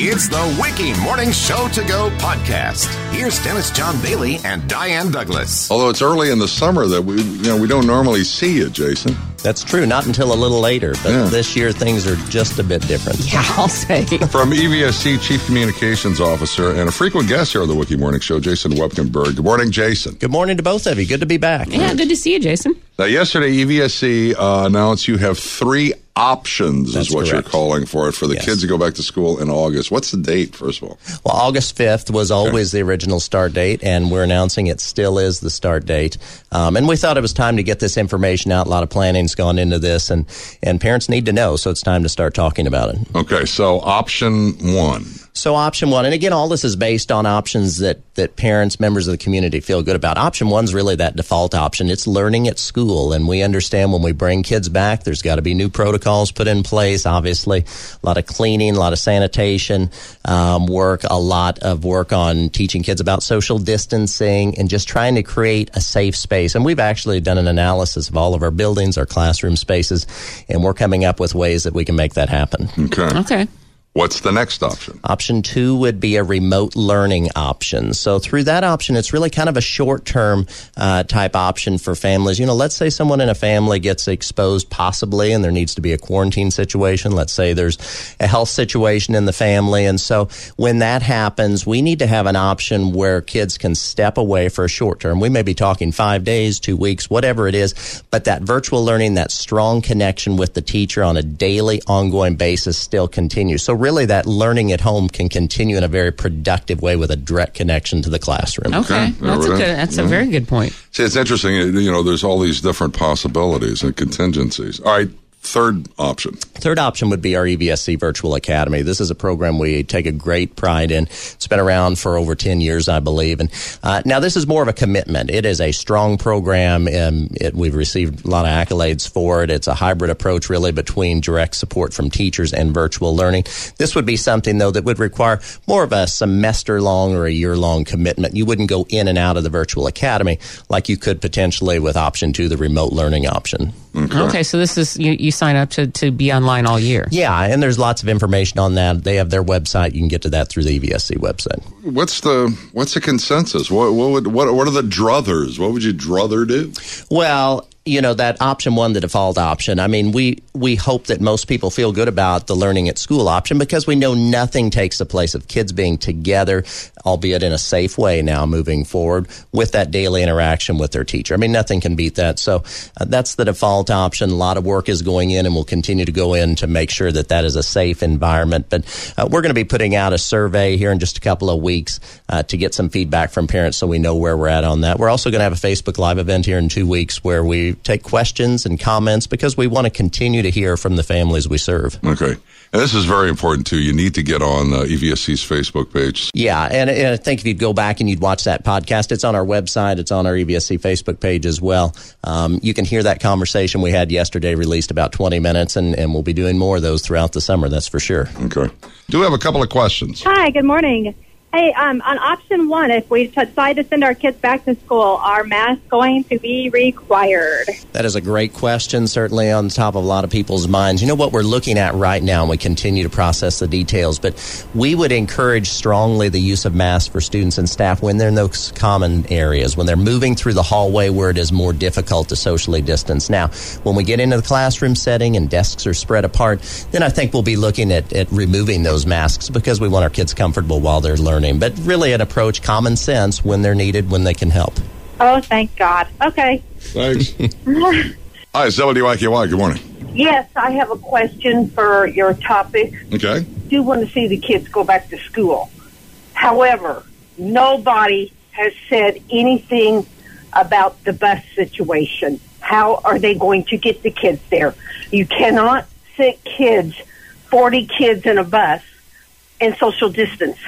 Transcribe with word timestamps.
It's 0.00 0.28
the 0.28 0.36
WIKY 0.60 0.94
Morning 1.02 1.32
Show 1.32 1.66
to 1.70 1.82
Go 1.84 2.08
podcast. 2.18 2.86
Here's 3.12 3.42
Dennis 3.42 3.70
John 3.72 4.00
Bailey 4.00 4.38
and 4.44 4.66
Diane 4.68 5.10
Douglas. 5.10 5.68
Although 5.72 5.88
it's 5.88 6.02
early 6.02 6.30
in 6.30 6.38
the 6.38 6.46
summer 6.46 6.86
that 6.86 7.02
we, 7.02 7.20
you 7.20 7.42
know, 7.42 7.56
we 7.56 7.66
don't 7.66 7.86
normally 7.86 8.22
see 8.22 8.56
you, 8.56 8.70
Jason. 8.70 9.16
That's 9.42 9.64
true. 9.64 9.86
Not 9.86 10.06
until 10.06 10.32
a 10.32 10.36
little 10.36 10.60
later, 10.60 10.92
but 11.02 11.10
Yeah. 11.10 11.24
this 11.24 11.56
year 11.56 11.72
things 11.72 12.06
are 12.06 12.14
just 12.30 12.58
a 12.60 12.62
bit 12.62 12.86
different. 12.86 13.18
Yeah, 13.32 13.42
I'll 13.56 13.68
say. 13.68 14.04
From 14.30 14.52
EVSC 14.52 15.20
Chief 15.20 15.44
Communications 15.46 16.20
Officer 16.20 16.70
and 16.70 16.88
a 16.88 16.92
frequent 16.92 17.28
guest 17.28 17.52
here 17.52 17.62
on 17.62 17.68
the 17.68 17.74
WIKY 17.74 17.96
Morning 17.98 18.20
Show, 18.20 18.38
Jason 18.38 18.72
Woebkenberg. 18.72 19.34
Good 19.36 19.44
morning, 19.44 19.72
Jason. 19.72 20.14
Good 20.14 20.30
morning 20.30 20.56
to 20.58 20.62
both 20.62 20.86
of 20.86 20.98
you. 21.00 21.06
Good 21.06 21.20
to 21.20 21.26
be 21.26 21.38
back. 21.38 21.68
Yeah, 21.70 21.92
good 21.94 22.08
to 22.08 22.16
see 22.16 22.32
you, 22.34 22.40
Jason. 22.40 22.76
Now, 22.98 23.06
yesterday, 23.06 23.50
EVSC 23.50 24.34
uh, 24.36 24.66
announced 24.66 25.08
you 25.08 25.16
have 25.18 25.38
three 25.38 25.92
options, 26.18 26.94
That's 26.94 27.08
is 27.08 27.14
what 27.14 27.28
correct. 27.28 27.32
you're 27.46 27.50
calling 27.52 27.86
for 27.86 28.08
it, 28.08 28.12
for 28.12 28.26
the 28.26 28.34
Yes. 28.34 28.44
kids 28.44 28.60
to 28.62 28.66
go 28.66 28.76
back 28.76 28.94
to 28.94 29.02
school 29.02 29.38
in 29.38 29.48
August. 29.48 29.90
What's 29.90 30.10
the 30.10 30.16
date, 30.16 30.54
first 30.54 30.82
of 30.82 30.88
all? 30.88 30.98
Well, 31.24 31.36
August 31.36 31.76
5th 31.76 32.10
was 32.10 32.30
always 32.30 32.72
the 32.72 32.82
original 32.82 33.20
start 33.20 33.52
date, 33.54 33.80
and 33.82 34.10
we're 34.10 34.24
announcing 34.24 34.66
it 34.66 34.80
still 34.80 35.18
is 35.18 35.40
the 35.40 35.50
start 35.50 35.86
date. 35.86 36.18
Um, 36.52 36.76
and 36.76 36.88
we 36.88 36.96
thought 36.96 37.16
it 37.16 37.20
was 37.22 37.32
time 37.32 37.56
to 37.56 37.62
get 37.62 37.78
this 37.78 37.96
information 37.96 38.50
out. 38.52 38.66
A 38.66 38.70
lot 38.70 38.82
of 38.82 38.90
planning's 38.90 39.34
gone 39.34 39.58
into 39.58 39.78
this, 39.78 40.10
and, 40.10 40.26
and 40.62 40.80
parents 40.80 41.08
need 41.08 41.26
to 41.26 41.32
know, 41.32 41.56
so 41.56 41.70
it's 41.70 41.82
time 41.82 42.02
to 42.02 42.08
start 42.08 42.34
talking 42.34 42.66
about 42.66 42.94
it. 42.94 42.98
Okay, 43.14 43.44
so 43.44 43.80
option 43.80 44.54
one. 44.74 45.06
So 45.32 45.54
option 45.54 45.90
one, 45.90 46.04
and 46.04 46.14
again, 46.14 46.32
all 46.32 46.48
this 46.48 46.64
is 46.64 46.74
based 46.74 47.12
on 47.12 47.24
options 47.24 47.78
that, 47.78 47.98
that 48.16 48.36
parents, 48.36 48.80
members 48.80 49.06
of 49.06 49.12
the 49.12 49.18
community 49.18 49.60
feel 49.60 49.82
good 49.82 49.94
about. 49.94 50.18
Option 50.18 50.48
one's 50.48 50.74
really 50.74 50.96
that 50.96 51.14
default 51.14 51.54
option. 51.54 51.88
It's 51.90 52.06
learning 52.06 52.48
at 52.48 52.58
school, 52.58 53.12
and 53.12 53.28
we 53.28 53.42
understand 53.42 53.92
when 53.92 54.02
we 54.02 54.12
bring 54.12 54.42
kids 54.42 54.68
back, 54.68 55.04
there's 55.04 55.22
got 55.22 55.36
to 55.36 55.42
be 55.42 55.54
new 55.54 55.68
protocols 55.68 56.32
put 56.32 56.48
in 56.48 56.64
place. 56.64 57.06
Obviously, 57.06 57.60
a 57.60 58.06
lot 58.06 58.18
of 58.18 58.26
cleaning, 58.26 58.74
a 58.74 58.78
lot 58.78 58.92
of 58.92 58.98
sanitation 58.98 59.90
um, 60.24 60.66
work, 60.66 61.02
a 61.08 61.18
lot 61.18 61.60
of 61.60 61.84
work 61.84 62.12
on 62.12 62.48
teaching 62.48 62.82
kids 62.82 63.00
about 63.00 63.22
social 63.22 63.58
distancing, 63.58 64.58
and 64.58 64.68
just 64.68 64.88
trying 64.88 65.14
to 65.14 65.22
create 65.22 65.70
a 65.74 65.80
safe 65.80 66.16
space. 66.16 66.56
And 66.56 66.64
we've 66.64 66.80
actually 66.80 67.20
done 67.20 67.38
an 67.38 67.46
analysis 67.46 68.08
of 68.08 68.16
all 68.16 68.34
of 68.34 68.42
our 68.42 68.50
buildings, 68.50 68.98
our 68.98 69.06
classroom 69.06 69.56
spaces, 69.56 70.06
and 70.48 70.64
we're 70.64 70.74
coming 70.74 71.04
up 71.04 71.20
with 71.20 71.34
ways 71.34 71.62
that 71.62 71.74
we 71.74 71.84
can 71.84 71.94
make 71.94 72.14
that 72.14 72.28
happen. 72.28 72.68
Okay. 72.78 73.08
Okay. 73.20 73.48
What's 73.98 74.20
the 74.20 74.30
next 74.30 74.62
option? 74.62 75.00
Option 75.02 75.42
two 75.42 75.74
would 75.74 75.98
be 75.98 76.14
a 76.14 76.22
remote 76.22 76.76
learning 76.76 77.30
option. 77.34 77.92
So 77.94 78.20
through 78.20 78.44
that 78.44 78.62
option, 78.62 78.94
it's 78.94 79.12
really 79.12 79.28
kind 79.28 79.48
of 79.48 79.56
a 79.56 79.60
short 79.60 80.04
term 80.04 80.46
uh, 80.76 81.02
type 81.02 81.34
option 81.34 81.78
for 81.78 81.96
families. 81.96 82.38
You 82.38 82.46
know, 82.46 82.54
let's 82.54 82.76
say 82.76 82.90
someone 82.90 83.20
in 83.20 83.28
a 83.28 83.34
family 83.34 83.80
gets 83.80 84.06
exposed 84.06 84.70
possibly 84.70 85.32
and 85.32 85.42
there 85.42 85.50
needs 85.50 85.74
to 85.74 85.80
be 85.80 85.92
a 85.92 85.98
quarantine 85.98 86.52
situation. 86.52 87.10
Let's 87.10 87.32
say 87.32 87.54
there's 87.54 88.14
a 88.20 88.28
health 88.28 88.50
situation 88.50 89.16
in 89.16 89.24
the 89.24 89.32
family. 89.32 89.84
And 89.84 90.00
so 90.00 90.28
when 90.54 90.78
that 90.78 91.02
happens, 91.02 91.66
we 91.66 91.82
need 91.82 91.98
to 91.98 92.06
have 92.06 92.26
an 92.26 92.36
option 92.36 92.92
where 92.92 93.20
kids 93.20 93.58
can 93.58 93.74
step 93.74 94.16
away 94.16 94.48
for 94.48 94.64
a 94.64 94.68
short 94.68 95.00
term. 95.00 95.18
We 95.18 95.28
may 95.28 95.42
be 95.42 95.54
talking 95.54 95.90
five 95.90 96.22
days, 96.22 96.60
two 96.60 96.76
weeks, 96.76 97.10
whatever 97.10 97.48
it 97.48 97.56
is, 97.56 98.04
but 98.12 98.26
that 98.26 98.42
virtual 98.42 98.84
learning, 98.84 99.14
that 99.14 99.32
strong 99.32 99.82
connection 99.82 100.36
with 100.36 100.54
the 100.54 100.62
teacher 100.62 101.02
on 101.02 101.16
a 101.16 101.22
daily, 101.24 101.82
ongoing 101.88 102.36
basis 102.36 102.78
still 102.78 103.08
continues. 103.08 103.64
So 103.64 103.74
really 103.74 103.87
that 104.06 104.26
learning 104.26 104.72
at 104.72 104.80
home 104.80 105.08
can 105.08 105.28
continue 105.28 105.76
in 105.76 105.84
a 105.84 105.88
very 105.88 106.12
productive 106.12 106.82
way 106.82 106.96
with 106.96 107.10
a 107.10 107.16
direct 107.16 107.54
connection 107.54 108.02
to 108.02 108.10
the 108.10 108.18
classroom. 108.18 108.74
Okay. 108.74 109.06
Yeah, 109.06 109.12
That's 109.20 109.44
a 109.44 109.48
good. 109.48 109.58
That's 109.60 109.98
a 109.98 110.00
mm-hmm. 110.00 110.10
very 110.10 110.28
good 110.28 110.48
point. 110.48 110.72
See, 110.92 111.04
it's 111.04 111.16
interesting. 111.16 111.54
You 111.54 111.90
know, 111.90 112.02
there's 112.02 112.24
all 112.24 112.40
these 112.40 112.60
different 112.60 112.94
possibilities 112.94 113.82
and 113.82 113.96
contingencies. 113.96 114.80
All 114.80 114.92
right, 114.92 115.08
third 115.40 115.88
option. 115.98 116.34
Third 116.34 116.78
option 116.78 117.10
would 117.10 117.22
be 117.22 117.36
our 117.36 117.44
EVSC 117.44 117.98
Virtual 117.98 118.34
Academy. 118.34 118.82
This 118.82 119.00
is 119.00 119.10
a 119.10 119.14
program 119.14 119.58
we 119.58 119.82
take 119.82 120.06
a 120.06 120.12
great 120.12 120.56
pride 120.56 120.90
in. 120.90 121.04
It's 121.04 121.46
been 121.46 121.60
around 121.60 121.98
for 121.98 122.16
over 122.16 122.34
10 122.34 122.60
years, 122.60 122.88
I 122.88 123.00
believe. 123.00 123.40
And 123.40 123.50
uh, 123.82 124.02
now 124.04 124.20
this 124.20 124.36
is 124.36 124.46
more 124.46 124.62
of 124.62 124.68
a 124.68 124.72
commitment. 124.72 125.30
It 125.30 125.46
is 125.46 125.60
a 125.60 125.72
strong 125.72 126.18
program. 126.18 126.88
And 126.88 127.36
it, 127.40 127.54
we've 127.54 127.74
received 127.74 128.26
a 128.26 128.28
lot 128.28 128.44
of 128.44 128.50
accolades 128.50 129.08
for 129.08 129.42
it. 129.42 129.50
It's 129.50 129.66
a 129.66 129.74
hybrid 129.74 130.10
approach, 130.10 130.50
really, 130.50 130.72
between 130.72 131.20
direct 131.20 131.54
support 131.54 131.94
from 131.94 132.10
teachers 132.10 132.52
and 132.52 132.74
virtual 132.74 133.14
learning. 133.14 133.44
This 133.78 133.94
would 133.94 134.06
be 134.06 134.16
something, 134.16 134.58
though, 134.58 134.72
that 134.72 134.84
would 134.84 134.98
require 134.98 135.40
more 135.66 135.84
of 135.84 135.92
a 135.92 136.06
semester 136.06 136.82
long 136.82 137.14
or 137.14 137.26
a 137.26 137.32
year 137.32 137.56
long 137.56 137.84
commitment. 137.84 138.36
You 138.36 138.44
wouldn't 138.44 138.68
go 138.68 138.86
in 138.88 139.08
and 139.08 139.16
out 139.16 139.36
of 139.36 139.44
the 139.44 139.50
Virtual 139.50 139.86
Academy 139.86 140.38
like 140.68 140.88
you 140.88 140.96
could 140.96 141.20
potentially 141.20 141.78
with 141.78 141.96
option 141.96 142.32
two, 142.32 142.48
the 142.48 142.56
remote 142.56 142.92
learning 142.92 143.26
option. 143.26 143.72
Okay, 143.96 144.42
so 144.42 144.58
this 144.58 144.78
is 144.78 144.96
you, 144.98 145.12
you 145.12 145.27
sign 145.30 145.56
up 145.56 145.70
to, 145.70 145.86
to 145.86 146.10
be 146.10 146.32
online 146.32 146.66
all 146.66 146.78
year. 146.78 147.06
Yeah, 147.10 147.40
and 147.42 147.62
there's 147.62 147.78
lots 147.78 148.02
of 148.02 148.08
information 148.08 148.58
on 148.58 148.74
that. 148.74 149.04
They 149.04 149.16
have 149.16 149.30
their 149.30 149.44
website. 149.44 149.94
You 149.94 150.00
can 150.00 150.08
get 150.08 150.22
to 150.22 150.30
that 150.30 150.48
through 150.48 150.64
the 150.64 150.72
E 150.72 150.80
EVSC 150.80 151.18
website. 151.18 151.62
What's 151.82 152.20
the 152.20 152.56
what's 152.72 152.94
the 152.94 153.00
consensus? 153.00 153.70
What 153.70 153.92
what 153.92 154.10
would 154.10 154.26
what 154.28 154.52
what 154.54 154.66
are 154.66 154.72
the 154.72 154.82
druthers? 154.82 155.58
What 155.58 155.72
would 155.72 155.84
you 155.84 155.92
druther 155.92 156.44
do? 156.44 156.72
Well, 157.10 157.68
you 157.88 158.02
know 158.02 158.14
that 158.14 158.40
option 158.40 158.76
one, 158.76 158.92
the 158.92 159.00
default 159.00 159.38
option. 159.38 159.80
I 159.80 159.86
mean, 159.86 160.12
we 160.12 160.42
we 160.54 160.76
hope 160.76 161.06
that 161.06 161.20
most 161.20 161.48
people 161.48 161.70
feel 161.70 161.92
good 161.92 162.08
about 162.08 162.46
the 162.46 162.54
learning 162.54 162.88
at 162.88 162.98
school 162.98 163.28
option 163.28 163.58
because 163.58 163.86
we 163.86 163.96
know 163.96 164.14
nothing 164.14 164.70
takes 164.70 164.98
the 164.98 165.06
place 165.06 165.34
of 165.34 165.48
kids 165.48 165.72
being 165.72 165.98
together, 165.98 166.64
albeit 167.06 167.42
in 167.42 167.52
a 167.52 167.58
safe 167.58 167.96
way 167.96 168.22
now 168.22 168.44
moving 168.44 168.84
forward 168.84 169.26
with 169.52 169.72
that 169.72 169.90
daily 169.90 170.22
interaction 170.22 170.78
with 170.78 170.92
their 170.92 171.04
teacher. 171.04 171.34
I 171.34 171.38
mean, 171.38 171.52
nothing 171.52 171.80
can 171.80 171.96
beat 171.96 172.16
that. 172.16 172.38
So 172.38 172.64
uh, 173.00 173.06
that's 173.06 173.36
the 173.36 173.44
default 173.46 173.90
option. 173.90 174.30
A 174.30 174.34
lot 174.34 174.56
of 174.56 174.64
work 174.64 174.88
is 174.88 175.02
going 175.02 175.30
in, 175.30 175.46
and 175.46 175.54
will 175.54 175.64
continue 175.64 176.04
to 176.04 176.12
go 176.12 176.34
in 176.34 176.56
to 176.56 176.66
make 176.66 176.90
sure 176.90 177.10
that 177.10 177.28
that 177.28 177.44
is 177.44 177.56
a 177.56 177.62
safe 177.62 178.02
environment. 178.02 178.66
But 178.68 179.14
uh, 179.16 179.28
we're 179.30 179.42
going 179.42 179.50
to 179.50 179.54
be 179.54 179.64
putting 179.64 179.94
out 179.94 180.12
a 180.12 180.18
survey 180.18 180.76
here 180.76 180.92
in 180.92 180.98
just 180.98 181.16
a 181.16 181.20
couple 181.20 181.48
of 181.48 181.62
weeks 181.62 182.00
uh, 182.28 182.42
to 182.44 182.56
get 182.56 182.74
some 182.74 182.90
feedback 182.90 183.30
from 183.30 183.46
parents, 183.46 183.78
so 183.78 183.86
we 183.86 183.98
know 183.98 184.14
where 184.14 184.36
we're 184.36 184.48
at 184.48 184.64
on 184.64 184.82
that. 184.82 184.98
We're 184.98 185.08
also 185.08 185.30
going 185.30 185.40
to 185.40 185.44
have 185.44 185.52
a 185.52 185.56
Facebook 185.56 185.98
Live 185.98 186.18
event 186.18 186.44
here 186.44 186.58
in 186.58 186.68
two 186.68 186.86
weeks 186.86 187.24
where 187.24 187.44
we 187.44 187.77
take 187.82 188.02
questions 188.02 188.66
and 188.66 188.78
comments 188.78 189.26
because 189.26 189.56
we 189.56 189.66
want 189.66 189.86
to 189.86 189.90
continue 189.90 190.42
to 190.42 190.50
hear 190.50 190.76
from 190.76 190.96
the 190.96 191.02
families 191.02 191.48
we 191.48 191.58
serve. 191.58 191.98
Okay, 192.04 192.32
and 192.72 192.82
this 192.82 192.94
is 192.94 193.04
very 193.04 193.28
important 193.28 193.66
too. 193.66 193.80
You 193.80 193.92
need 193.92 194.14
to 194.14 194.22
get 194.22 194.42
on 194.42 194.72
uh, 194.72 194.78
EVSC's 194.78 195.40
Facebook 195.40 195.92
page. 195.92 196.30
Yeah, 196.34 196.64
and, 196.70 196.90
and 196.90 197.08
I 197.08 197.16
think 197.16 197.40
if 197.40 197.46
you'd 197.46 197.58
go 197.58 197.72
back 197.72 198.00
and 198.00 198.10
you'd 198.10 198.20
watch 198.20 198.44
that 198.44 198.64
podcast, 198.64 199.12
it's 199.12 199.24
on 199.24 199.34
our 199.34 199.44
website, 199.44 199.98
it's 199.98 200.10
on 200.10 200.26
our 200.26 200.36
E 200.36 200.44
EVSC 200.44 200.78
Facebook 200.80 201.20
page 201.20 201.46
as 201.46 201.60
well. 201.60 201.94
Um, 202.24 202.58
you 202.62 202.74
can 202.74 202.84
hear 202.84 203.02
that 203.02 203.20
conversation 203.20 203.80
we 203.80 203.90
had 203.90 204.10
yesterday, 204.10 204.54
released 204.54 204.90
about 204.90 205.12
20 205.12 205.38
minutes, 205.38 205.76
and, 205.76 205.94
and 205.94 206.12
we'll 206.12 206.22
be 206.22 206.32
doing 206.32 206.58
more 206.58 206.76
of 206.76 206.82
those 206.82 207.02
throughout 207.02 207.32
the 207.32 207.40
summer, 207.40 207.68
that's 207.68 207.88
for 207.88 208.00
sure. 208.00 208.28
Okay, 208.42 208.72
do 209.08 209.18
we 209.18 209.24
have 209.24 209.32
a 209.32 209.38
couple 209.38 209.62
of 209.62 209.68
questions. 209.68 210.22
Hi, 210.22 210.50
good 210.50 210.64
morning. 210.64 211.14
Hey, 211.50 211.72
um, 211.72 212.02
on 212.02 212.18
option 212.18 212.68
one, 212.68 212.90
if 212.90 213.08
we 213.08 213.28
decide 213.28 213.76
to 213.76 213.84
send 213.84 214.04
our 214.04 214.14
kids 214.14 214.36
back 214.36 214.66
to 214.66 214.74
school, 214.74 215.18
are 215.22 215.44
masks 215.44 215.82
going 215.88 216.24
to 216.24 216.38
be 216.38 216.68
required? 216.68 217.68
That 217.92 218.04
is 218.04 218.16
a 218.16 218.20
great 218.20 218.52
question, 218.52 219.06
certainly 219.06 219.50
on 219.50 219.70
top 219.70 219.94
of 219.94 220.04
a 220.04 220.06
lot 220.06 220.24
of 220.24 220.30
people's 220.30 220.68
minds. 220.68 221.00
You 221.00 221.08
know 221.08 221.14
what 221.14 221.32
we're 221.32 221.40
looking 221.40 221.78
at 221.78 221.94
right 221.94 222.22
now, 222.22 222.42
and 222.42 222.50
we 222.50 222.58
continue 222.58 223.02
to 223.02 223.08
process 223.08 223.60
the 223.60 223.66
details, 223.66 224.18
but 224.18 224.66
we 224.74 224.94
would 224.94 225.10
encourage 225.10 225.70
strongly 225.70 226.28
the 226.28 226.38
use 226.38 226.66
of 226.66 226.74
masks 226.74 227.08
for 227.08 227.22
students 227.22 227.56
and 227.56 227.66
staff 227.66 228.02
when 228.02 228.18
they're 228.18 228.28
in 228.28 228.34
those 228.34 228.70
common 228.72 229.24
areas, 229.32 229.74
when 229.74 229.86
they're 229.86 229.96
moving 229.96 230.34
through 230.34 230.52
the 230.52 230.62
hallway 230.62 231.08
where 231.08 231.30
it 231.30 231.38
is 231.38 231.50
more 231.50 231.72
difficult 231.72 232.28
to 232.28 232.36
socially 232.36 232.82
distance. 232.82 233.30
Now, 233.30 233.48
when 233.84 233.96
we 233.96 234.04
get 234.04 234.20
into 234.20 234.36
the 234.36 234.42
classroom 234.42 234.94
setting 234.94 235.34
and 235.34 235.48
desks 235.48 235.86
are 235.86 235.94
spread 235.94 236.26
apart, 236.26 236.60
then 236.90 237.02
I 237.02 237.08
think 237.08 237.32
we'll 237.32 237.42
be 237.42 237.56
looking 237.56 237.90
at, 237.90 238.12
at 238.12 238.30
removing 238.30 238.82
those 238.82 239.06
masks 239.06 239.48
because 239.48 239.80
we 239.80 239.88
want 239.88 240.02
our 240.02 240.10
kids 240.10 240.34
comfortable 240.34 240.80
while 240.80 241.00
they're 241.00 241.16
learning. 241.16 241.37
But 241.44 241.78
really, 241.80 242.12
an 242.12 242.20
approach 242.20 242.62
common 242.62 242.96
sense 242.96 243.44
when 243.44 243.62
they're 243.62 243.74
needed, 243.74 244.10
when 244.10 244.24
they 244.24 244.34
can 244.34 244.50
help. 244.50 244.74
Oh, 245.20 245.40
thank 245.40 245.74
God. 245.76 246.08
Okay. 246.22 246.62
Thanks. 246.78 247.32
Hi, 248.54 248.68
WIKY. 248.68 249.50
Good 249.50 249.58
morning. 249.58 249.80
Yes, 250.14 250.48
I 250.56 250.70
have 250.72 250.90
a 250.90 250.96
question 250.96 251.68
for 251.70 252.06
your 252.06 252.34
topic. 252.34 252.94
Okay. 253.12 253.46
do 253.68 253.82
want 253.82 254.06
to 254.06 254.12
see 254.12 254.26
the 254.26 254.38
kids 254.38 254.68
go 254.68 254.82
back 254.82 255.08
to 255.10 255.18
school. 255.18 255.70
However, 256.34 257.04
nobody 257.36 258.32
has 258.52 258.72
said 258.88 259.22
anything 259.30 260.06
about 260.52 261.02
the 261.04 261.12
bus 261.12 261.42
situation. 261.54 262.40
How 262.60 262.96
are 263.04 263.18
they 263.18 263.34
going 263.34 263.64
to 263.64 263.76
get 263.76 264.02
the 264.02 264.10
kids 264.10 264.40
there? 264.50 264.74
You 265.10 265.26
cannot 265.26 265.86
sit 266.16 266.42
kids, 266.44 266.96
40 267.50 267.86
kids 267.86 268.26
in 268.26 268.38
a 268.38 268.44
bus, 268.44 268.82
and 269.60 269.76
social 269.76 270.08
distance. 270.08 270.58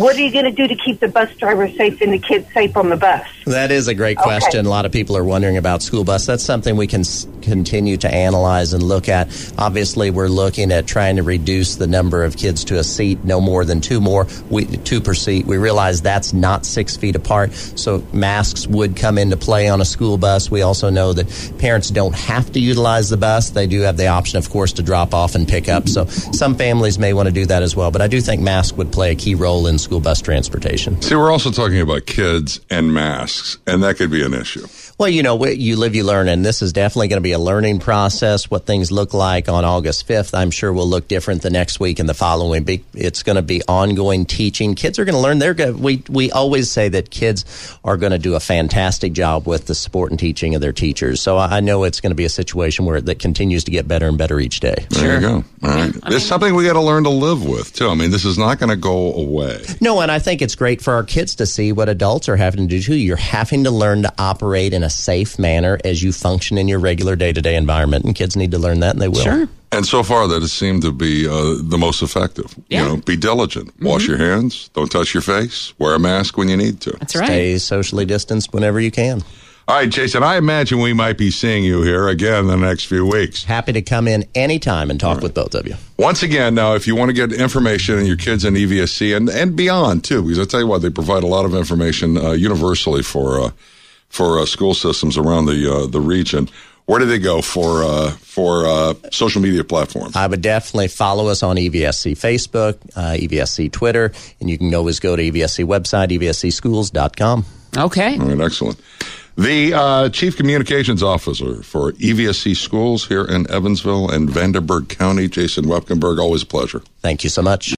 What 0.00 0.16
are 0.16 0.20
you 0.20 0.32
going 0.32 0.46
to 0.46 0.50
do 0.50 0.66
to 0.66 0.74
keep 0.74 0.98
the 1.00 1.08
bus 1.08 1.30
driver 1.36 1.68
safe 1.68 2.00
and 2.00 2.10
the 2.10 2.18
kids 2.18 2.50
safe 2.54 2.74
on 2.74 2.88
the 2.88 2.96
bus? 2.96 3.26
That 3.44 3.70
is 3.70 3.86
a 3.86 3.94
great 3.94 4.16
question. 4.16 4.64
A 4.64 4.70
lot 4.70 4.86
of 4.86 4.92
people 4.92 5.14
are 5.14 5.24
wondering 5.24 5.58
about 5.58 5.82
school 5.82 6.04
bus. 6.04 6.24
That's 6.24 6.42
something 6.42 6.74
we 6.76 6.86
can 6.86 7.04
continue 7.42 7.96
to 7.98 8.12
analyze 8.12 8.72
and 8.72 8.82
look 8.82 9.08
at. 9.08 9.28
Obviously, 9.58 10.10
we're 10.10 10.28
looking 10.28 10.72
at 10.72 10.86
trying 10.86 11.16
to 11.16 11.22
reduce 11.22 11.76
the 11.76 11.86
number 11.86 12.24
of 12.24 12.36
kids 12.36 12.64
to 12.64 12.78
a 12.78 12.84
seat, 12.84 13.24
no 13.24 13.40
more 13.40 13.64
than 13.64 13.80
two 13.80 14.00
more, 14.00 14.26
we, 14.48 14.64
two 14.64 15.00
per 15.00 15.14
seat. 15.14 15.46
We 15.46 15.58
realize 15.58 16.02
that's 16.02 16.32
not 16.32 16.66
six 16.66 16.96
feet 16.96 17.16
apart, 17.16 17.52
so 17.52 18.04
masks 18.12 18.66
would 18.66 18.96
come 18.96 19.18
into 19.18 19.36
play 19.36 19.68
on 19.68 19.80
a 19.80 19.84
school 19.84 20.18
bus. 20.18 20.50
We 20.50 20.62
also 20.62 20.90
know 20.90 21.12
that 21.12 21.54
parents 21.58 21.90
don't 21.90 22.14
have 22.14 22.52
to 22.52 22.60
utilize 22.60 23.10
the 23.10 23.16
bus. 23.16 23.50
They 23.50 23.66
do 23.66 23.80
have 23.82 23.96
the 23.96 24.08
option, 24.08 24.38
of 24.38 24.50
course, 24.50 24.72
to 24.74 24.82
drop 24.82 25.14
off 25.14 25.34
and 25.34 25.48
pick 25.48 25.68
up. 25.68 25.88
So 25.88 26.06
some 26.06 26.54
families 26.54 26.98
may 26.98 27.12
want 27.12 27.28
to 27.28 27.32
do 27.32 27.46
that 27.46 27.62
as 27.62 27.74
well. 27.76 27.90
But 27.90 28.02
I 28.02 28.08
do 28.08 28.20
think 28.20 28.40
masks 28.40 28.76
would 28.76 28.92
play 28.92 29.12
a 29.12 29.14
key 29.14 29.34
role 29.34 29.66
in 29.66 29.78
school 29.78 30.00
bus 30.00 30.20
transportation. 30.20 31.00
See, 31.02 31.14
we're 31.14 31.30
also 31.30 31.50
talking 31.50 31.80
about 31.80 32.06
kids 32.06 32.60
and 32.70 32.92
masks, 32.92 33.58
and 33.66 33.82
that 33.82 33.96
could 33.96 34.10
be 34.10 34.24
an 34.24 34.34
issue. 34.34 34.66
Well, 34.98 35.08
you 35.08 35.22
know, 35.22 35.46
you 35.46 35.76
live, 35.76 35.94
you 35.94 36.04
learn, 36.04 36.28
and 36.28 36.44
this 36.44 36.60
is 36.60 36.74
definitely 36.74 37.08
going 37.08 37.16
to 37.16 37.22
be 37.22 37.29
a 37.32 37.38
learning 37.38 37.78
process. 37.78 38.50
What 38.50 38.66
things 38.66 38.90
look 38.90 39.14
like 39.14 39.48
on 39.48 39.64
August 39.64 40.08
5th, 40.08 40.36
I'm 40.36 40.50
sure 40.50 40.72
will 40.72 40.88
look 40.88 41.06
different 41.06 41.42
the 41.42 41.50
next 41.50 41.78
week 41.78 41.98
and 41.98 42.08
the 42.08 42.14
following 42.14 42.64
week. 42.64 42.84
It's 42.94 43.22
going 43.22 43.36
to 43.36 43.42
be 43.42 43.62
ongoing 43.68 44.26
teaching. 44.26 44.74
Kids 44.74 44.98
are 44.98 45.04
going 45.04 45.14
to 45.14 45.20
learn. 45.20 45.38
They're 45.38 45.54
going 45.54 45.80
we, 45.80 46.02
we 46.08 46.32
always 46.32 46.70
say 46.70 46.88
that 46.88 47.10
kids 47.10 47.78
are 47.84 47.96
going 47.96 48.12
to 48.12 48.18
do 48.18 48.34
a 48.34 48.40
fantastic 48.40 49.12
job 49.12 49.46
with 49.46 49.66
the 49.66 49.74
support 49.74 50.10
and 50.10 50.18
teaching 50.18 50.54
of 50.54 50.60
their 50.60 50.72
teachers. 50.72 51.20
So 51.20 51.38
I 51.38 51.60
I 51.60 51.62
know 51.62 51.84
it's 51.84 52.00
going 52.00 52.10
to 52.10 52.16
be 52.16 52.24
a 52.24 52.30
situation 52.30 52.86
where 52.86 53.02
that 53.02 53.18
continues 53.18 53.64
to 53.64 53.70
get 53.70 53.86
better 53.86 54.08
and 54.08 54.16
better 54.16 54.40
each 54.40 54.60
day. 54.60 54.86
There 54.88 55.16
you 55.16 55.20
go. 55.20 55.44
All 55.62 55.68
right. 55.68 55.92
There's 56.08 56.24
something 56.24 56.54
we 56.54 56.64
got 56.64 56.72
to 56.72 56.80
learn 56.80 57.04
to 57.04 57.10
live 57.10 57.46
with, 57.46 57.74
too. 57.74 57.86
I 57.86 57.94
mean, 57.94 58.10
this 58.10 58.24
is 58.24 58.38
not 58.38 58.58
going 58.58 58.70
to 58.70 58.76
go 58.76 59.12
away. 59.12 59.62
No, 59.82 60.00
and 60.00 60.10
I 60.10 60.20
think 60.20 60.40
it's 60.40 60.54
great 60.54 60.80
for 60.80 60.94
our 60.94 61.04
kids 61.04 61.34
to 61.34 61.44
see 61.44 61.72
what 61.72 61.90
adults 61.90 62.30
are 62.30 62.36
having 62.36 62.66
to 62.66 62.66
do 62.66 62.80
too. 62.80 62.94
You're 62.94 63.16
having 63.16 63.64
to 63.64 63.70
learn 63.70 64.04
to 64.04 64.14
operate 64.16 64.72
in 64.72 64.82
a 64.82 64.88
safe 64.88 65.38
manner 65.38 65.78
as 65.84 66.02
you 66.02 66.12
function 66.12 66.56
in 66.56 66.66
your 66.66 66.78
regular 66.78 67.14
day 67.20 67.32
to 67.32 67.40
day 67.40 67.54
environment, 67.54 68.04
and 68.04 68.16
kids 68.16 68.34
need 68.34 68.50
to 68.50 68.58
learn 68.58 68.80
that, 68.80 68.90
and 68.90 69.00
they 69.00 69.08
will. 69.08 69.22
Sure. 69.22 69.48
And 69.72 69.86
so 69.86 70.02
far, 70.02 70.26
that 70.26 70.42
has 70.42 70.52
seemed 70.52 70.82
to 70.82 70.90
be 70.90 71.28
uh, 71.28 71.54
the 71.62 71.78
most 71.78 72.02
effective. 72.02 72.52
Yeah. 72.68 72.82
You 72.82 72.88
know, 72.88 72.96
be 72.96 73.16
diligent. 73.16 73.80
Wash 73.80 74.08
your 74.08 74.18
hands. 74.18 74.68
Don't 74.74 74.90
touch 74.90 75.14
your 75.14 75.22
face. 75.22 75.72
Wear 75.78 75.94
a 75.94 76.00
mask 76.00 76.36
when 76.36 76.48
you 76.48 76.56
need 76.56 76.80
to. 76.80 76.90
That's 76.98 77.14
right. 77.14 77.26
Stay 77.26 77.58
socially 77.58 78.04
distanced 78.04 78.52
whenever 78.52 78.80
you 78.80 78.90
can. 78.90 79.22
All 79.70 79.76
right, 79.76 79.88
Jason, 79.88 80.24
I 80.24 80.36
imagine 80.36 80.80
we 80.80 80.92
might 80.92 81.16
be 81.16 81.30
seeing 81.30 81.62
you 81.62 81.82
here 81.82 82.08
again 82.08 82.48
the 82.48 82.56
next 82.56 82.86
few 82.86 83.06
weeks. 83.06 83.44
Happy 83.44 83.72
to 83.72 83.82
come 83.82 84.08
in 84.08 84.26
anytime 84.34 84.90
and 84.90 84.98
talk 84.98 85.20
with 85.20 85.32
both 85.32 85.54
of 85.54 85.68
you. 85.68 85.76
Once 85.96 86.24
again, 86.24 86.56
now, 86.56 86.74
if 86.74 86.88
you 86.88 86.96
want 86.96 87.10
to 87.10 87.12
get 87.12 87.32
information 87.32 87.96
on 87.96 88.04
your 88.04 88.16
kids 88.16 88.44
in 88.44 88.54
EVSC 88.54 89.16
and, 89.16 89.28
and 89.28 89.54
beyond, 89.54 90.02
too, 90.02 90.22
because 90.22 90.40
I 90.40 90.44
tell 90.44 90.58
you 90.58 90.66
what, 90.66 90.82
they 90.82 90.90
provide 90.90 91.22
a 91.22 91.28
lot 91.28 91.44
of 91.44 91.54
information 91.54 92.16
uh, 92.16 92.32
universally 92.32 93.04
for 93.04 93.40
uh, 93.40 93.50
for 94.08 94.40
uh, 94.40 94.44
school 94.44 94.74
systems 94.74 95.16
around 95.16 95.46
the 95.46 95.72
uh, 95.72 95.86
the 95.86 96.00
region. 96.00 96.48
Where 96.86 96.98
do 96.98 97.06
they 97.06 97.18
go 97.18 97.40
for 97.40 97.84
uh, 97.84 98.10
for 98.10 98.66
uh, 98.66 98.94
social 99.10 99.40
media 99.40 99.62
platforms? 99.64 100.16
I 100.16 100.26
would 100.26 100.42
definitely 100.42 100.88
follow 100.88 101.28
us 101.28 101.42
on 101.42 101.56
EVSC 101.56 102.12
Facebook, 102.12 102.78
uh, 102.96 103.16
EVSC 103.16 103.70
Twitter, 103.70 104.12
and 104.40 104.50
you 104.50 104.58
can 104.58 104.74
always 104.74 104.98
go 104.98 105.14
to 105.14 105.22
EVSC 105.22 105.64
website, 105.64 106.08
evscschools.com. 106.10 107.44
Okay. 107.76 108.18
All 108.18 108.26
right, 108.26 108.40
excellent. 108.40 108.80
The 109.36 109.72
uh, 109.72 110.08
Chief 110.10 110.36
Communications 110.36 111.02
Officer 111.02 111.62
for 111.62 111.92
EVSC 111.92 112.56
Schools 112.56 113.06
here 113.06 113.24
in 113.24 113.50
Evansville 113.50 114.10
and 114.10 114.28
Vanderburgh 114.28 114.88
County, 114.88 115.28
Jason 115.28 115.64
Woebkenberg, 115.64 116.18
always 116.18 116.42
a 116.42 116.46
pleasure. 116.46 116.82
Thank 117.00 117.24
you 117.24 117.30
so 117.30 117.40
much. 117.40 117.68